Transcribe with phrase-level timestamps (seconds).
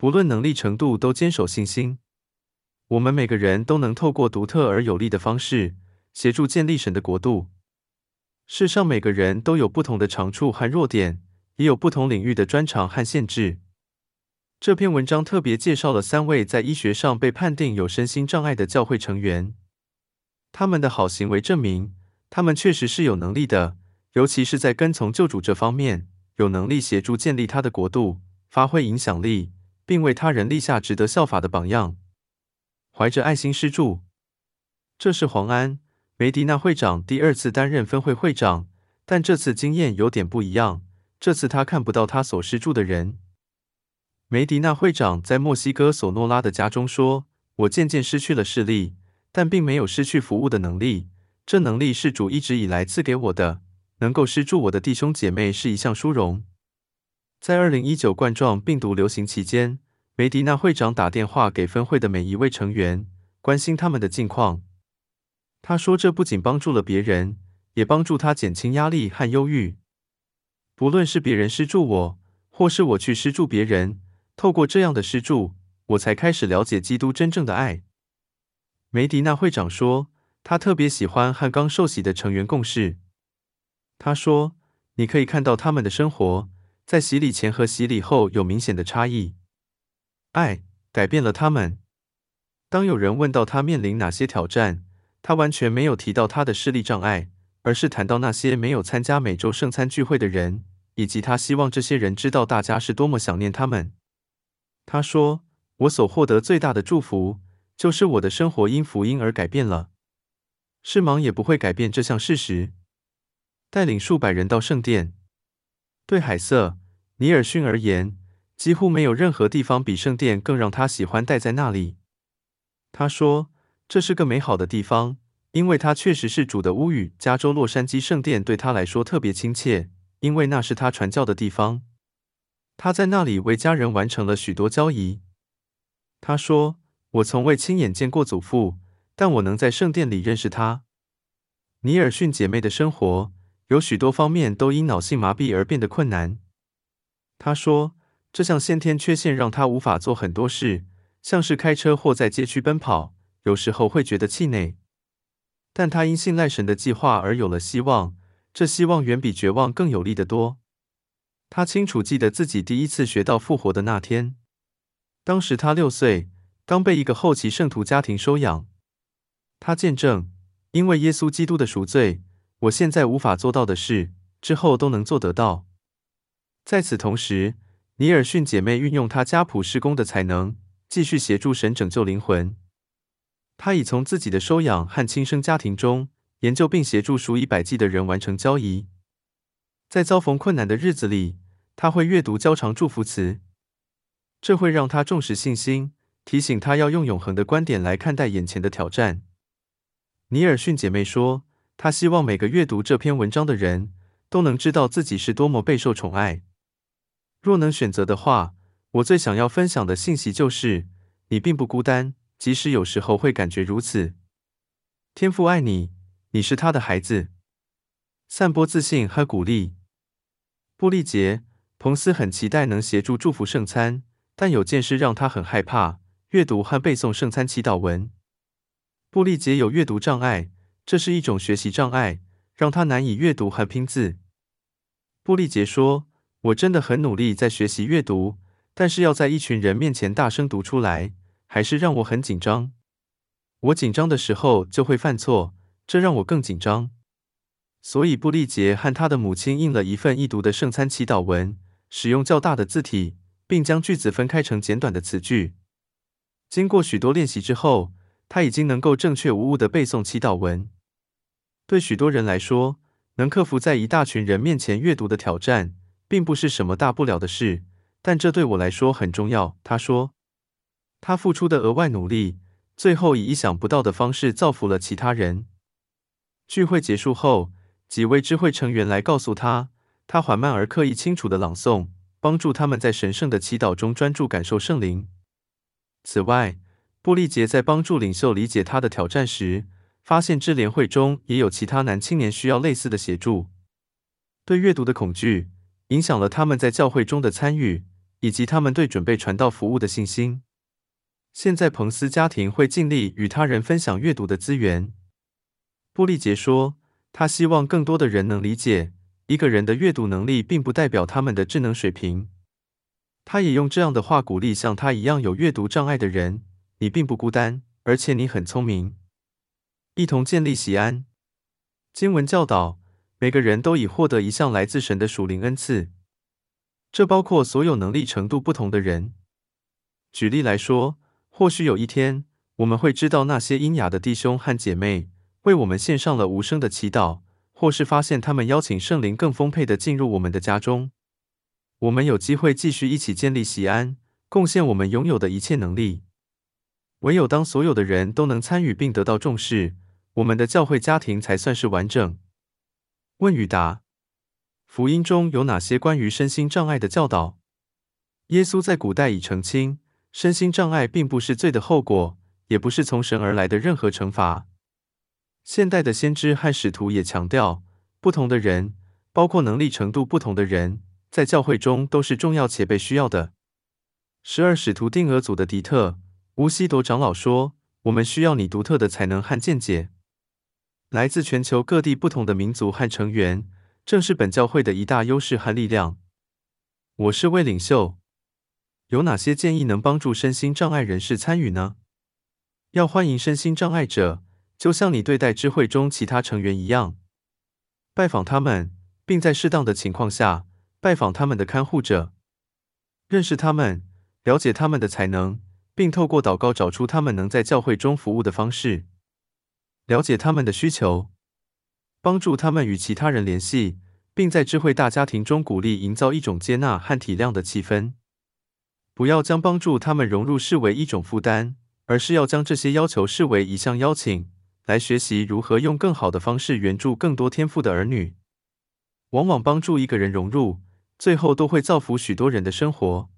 [0.00, 1.98] 不论能力程度，都坚守信心。
[2.88, 5.74] 我们每个人都能透过独特而有力的方式，
[6.14, 7.48] 协助建立神的国度。
[8.46, 11.20] 世上每个人都有不同的长处和弱点，
[11.56, 13.58] 也有不同领域的专长和限制。
[14.58, 19.52] 这篇文章特别介绍了三位在医学上被判定有身心障碍的教会成员，
[20.50, 21.92] 他们的好行为证明，
[22.30, 23.76] 他们确实是有能力的，
[24.14, 29.52] 尤其是在跟从救主这方面，有能力协助建立他的国度，发挥影响力，
[29.90, 31.96] 并为他人立下值得效法的榜样。
[32.92, 34.02] 怀着爱心施助，
[34.96, 35.80] 这是黄安
[36.16, 38.68] 梅迪纳会长第二次担任分会会长，
[39.04, 40.82] 但这次经验有点不一样。
[41.18, 43.18] 这次他看不到他所施助的人。
[44.28, 47.26] 梅迪纳会长在墨西哥索诺拉的家中说
[47.66, 48.94] ：“我渐渐失去了视力，
[49.32, 51.08] 但并没有失去服务的能力。
[51.44, 53.62] 这能力是主一直以来赐给我的。
[53.98, 56.44] 能够施助我的弟兄姐妹是一项殊荣。”
[57.40, 59.78] 在二零一九冠状病毒流行期间，
[60.14, 63.06] 梅迪纳会长打电话给分会的每一位成员，
[63.40, 64.60] 关心他们的近况。
[65.62, 67.38] 他说：“这不仅帮助了别人，
[67.74, 69.78] 也帮助他减轻压力和忧郁。
[70.74, 72.18] 不论是别人施助我，
[72.50, 74.02] 或是我去施助别人，
[74.36, 75.54] 透过这样的施助，
[75.86, 77.84] 我才开始了解基督真正的爱。”
[78.92, 80.08] 梅迪纳会长说
[80.44, 82.98] ：“他特别喜欢和刚受洗的成员共事。”
[83.96, 84.56] 他说
[84.96, 86.50] ：“你可以看到他们的生活，
[86.90, 89.36] 在洗礼前和洗礼后有明显的差异。”
[90.34, 91.78] 爱改变了他们。
[92.68, 94.84] 当有人问到他面临哪些挑战，
[95.22, 97.30] 他完全没有提到他的视力障碍，
[97.62, 100.64] 而是谈到那些没有参加每周圣餐聚会的人，
[100.96, 103.92] 以及他希望这些人知道大家是多么想念他们。
[104.84, 105.44] 他说
[105.86, 107.38] ：“我所获得最大的祝福，
[107.76, 109.90] 就是我的生活因福音而改变了。
[110.82, 112.72] 视盲也不会改变这项事实。”
[113.70, 115.12] 带领数百人到圣殿。
[116.04, 116.66] 对海瑟·
[117.22, 118.16] 尼尔逊而言，
[118.56, 121.98] 几乎没有任何地方比圣殿更让他喜欢待在那里。
[122.92, 123.50] 他说
[123.86, 125.18] ：“这是个美好的地方，
[125.52, 127.12] 因为它确实是主的屋宇。
[127.18, 131.82] 加州洛杉矶圣殿对他来说特别亲切，因为那是他传教的地方。
[132.78, 135.20] 他在那里为家人完成了许多交易。”
[136.22, 136.80] 他说
[137.20, 138.78] ：“我从未亲眼见过祖父，
[139.14, 140.84] 但我能在圣殿里认识他。”
[141.84, 143.30] 尼尔逊姐妹的生活
[143.68, 146.38] 有许多方面都因脑性麻痹而变得困难。
[147.40, 147.96] 他说。
[148.32, 150.84] 这项先天缺陷让他无法做很多事，
[151.20, 153.12] 像是开车或在街区奔跑，
[153.42, 154.76] 有时候会觉得气馁。
[155.72, 158.14] 但他因信赖神的计划而有了希望，
[158.54, 160.58] 这希望远比绝望更有力得多。
[161.48, 164.36] 他清楚记得自己第一次学到复活的那天，
[165.24, 166.30] 当时他六岁，
[166.64, 168.68] 刚被一个后期圣徒家庭收养。
[169.58, 170.30] 他见证，
[170.70, 172.22] 因为耶稣基督的赎罪，
[172.60, 175.66] 我现在无法做到的事，之后都能做得到。
[176.70, 177.56] 在此同时，
[177.96, 180.54] 尼尔逊姐妹运用她家谱施工的才能，
[180.88, 182.54] 继续协助神拯救灵魂。
[183.56, 186.10] 她已从自己的收养和亲生家庭中
[186.42, 188.86] 研究，并协助数以百计的人完成交易。
[189.88, 191.38] 在遭逢困难的日子里，
[191.74, 193.40] 她会阅读较长祝福词，
[194.40, 195.90] 这会让她重拾信心，
[196.24, 199.22] 提醒她要用永恒的观点来看待眼前的挑战。
[200.28, 201.42] 尼尔逊姐妹说，
[201.76, 203.92] 她希望每个阅读这篇文章的人
[204.28, 206.42] 都能知道自己是多么备受宠爱。
[207.42, 208.54] 若能选择的话，
[208.90, 210.86] 我最想要分享的信息就是：
[211.28, 214.14] 你并不孤单，即使有时候会感觉如此。
[215.14, 215.90] 天父爱你，
[216.32, 217.28] 你是他的孩子。
[218.28, 219.74] 散播自信和鼓励。
[220.76, 221.36] 布利杰·
[221.78, 224.02] 彭斯很期待能协助祝福圣餐，
[224.36, 226.00] 但有件事让他很害怕：
[226.30, 228.10] 阅读和背诵圣餐祈祷文。
[229.08, 230.50] 布利杰有阅读障碍，
[230.84, 232.20] 这是一种学习障碍，
[232.54, 234.18] 让他难以阅读和拼字。
[235.22, 236.09] 布利杰说。
[236.42, 238.38] 我真的很努力在学习阅读，
[238.72, 241.12] 但是要在一群人面前大声读出来，
[241.46, 242.72] 还是让我很紧张。
[243.60, 245.54] 我紧张的时候就会犯错，
[245.86, 246.90] 这让我更紧张。
[247.82, 251.58] 所以布利杰和他的母亲印了一份易读的圣餐祈祷文，
[251.90, 253.16] 使用较大的字体，
[253.46, 255.54] 并将句子分开成简短的词句。
[256.48, 257.92] 经过许多练习之后，
[258.30, 260.70] 他已经能够正确无误地背诵祈祷文。
[261.66, 262.80] 对许多人来说，
[263.16, 265.74] 能克服在一大群人面前阅读的挑战。
[266.10, 267.62] 并不是什么大不了的事，
[268.02, 269.56] 但这对我来说很重要。
[269.62, 270.12] 他说，
[271.00, 272.36] 他付出的额外努力，
[272.76, 275.46] 最后以意想不到的方式造福了其他人。
[276.48, 277.52] 聚会结束后，
[277.88, 279.68] 几位知会成员来告诉他，
[280.08, 285.06] 他缓慢而刻意清楚地朗诵，帮助他们在神圣的祈祷中专注感受圣灵。
[286.02, 286.58] 此外，
[287.00, 289.68] 布利杰在帮助领袖理解他的挑战时，
[290.02, 293.46] 发现智联会中也有其他男青年需要类似的协助。
[294.44, 295.50] 对阅读的恐惧。
[295.90, 297.84] 影响了他们在教会中的参与，
[298.20, 300.42] 以及他们对准备传道服务的信心。
[301.32, 304.92] 现在彭斯家庭会尽力与他人分享阅读的资源。
[305.92, 306.76] 布利杰说，
[307.12, 308.92] 他希望更多的人能理解，
[309.26, 312.28] 一个人的阅读能力并不代表他们的智能水平。
[313.24, 316.42] 他也用这样的话鼓励像他一样有阅读障碍的人
[316.78, 318.96] ：“你并不孤单，而且你很聪明。”
[319.94, 321.04] 一同建立喜安。
[321.92, 322.79] 经文教导，
[323.22, 325.90] 每个人都已获得一项来自神的属灵恩赐，
[326.90, 329.12] 这包括所有能力程度不同的人。
[330.10, 330.96] 举例来说，
[331.28, 332.24] 或许有一天，
[332.56, 335.10] 我们会知道那些瘖哑的弟兄和姐妹
[335.42, 337.20] 为我们献上了无声的祈祷，
[337.52, 340.90] 或是发现他们邀请圣灵更丰沛的进入我们的家中。
[341.80, 343.98] 我们有机会继续一起建立喜安，
[344.30, 346.04] 贡献我们拥有的一切能力。
[347.00, 349.76] 唯有当所有的人都能参与并得到重视，
[350.14, 352.16] 我们的教会家庭才算是完整。
[353.20, 353.82] 问与答：
[354.66, 357.38] 福音中有哪些关于身心障碍的教导？
[358.28, 359.78] 耶稣在古代已澄清。
[360.10, 362.18] 身心障碍并不是罪的后果，
[362.48, 364.46] 也不是从神而来的任何惩罚。
[365.44, 367.62] 现代的先知和使徒也强调，
[368.00, 368.74] 不同的人，
[369.12, 373.34] 包括能力程度不同的人，在教会中都是重要且被需要的。
[374.22, 375.90] 十二使徒定额组的迪特·
[376.36, 377.52] 乌希铎长老说
[377.84, 379.90] ：“我们需要你独特的才能和见解。”
[380.90, 383.48] 来自全球各地不同的民族和成员，
[383.86, 385.98] 正是本教会的一大优势和力量。
[386.96, 387.96] 我是位领袖。
[388.88, 391.76] 有哪些建议能帮助身心障碍人士参与呢？
[392.72, 394.24] 要欢迎身心障碍者，
[394.58, 396.96] 就像你对待智慧中其他成员一样，
[397.94, 398.72] 拜访他们，
[399.06, 400.44] 并在适当的情况下
[400.80, 402.12] 拜访他们的看护者，
[403.06, 403.84] 认识他们，
[404.24, 405.40] 了解他们的才能，
[405.76, 408.86] 并透过祷告找出他们能在教会中服务的方式，
[409.90, 411.10] 了解他们的需求，
[412.00, 413.80] 帮助他们与其他人联系，
[414.14, 417.94] 并在智慧大家庭中鼓励营造一种接纳和体谅的气氛。
[418.94, 421.56] 不要将帮助他们融入视为一种负担，
[421.86, 424.30] 而是要将这些要求视为一项邀请，
[424.64, 428.14] 来学习如何用更好的方式援助更多天赋的儿女。
[429.10, 430.60] 往往帮助一个人融入，
[431.00, 433.10] 最后都会造福许多人的生活。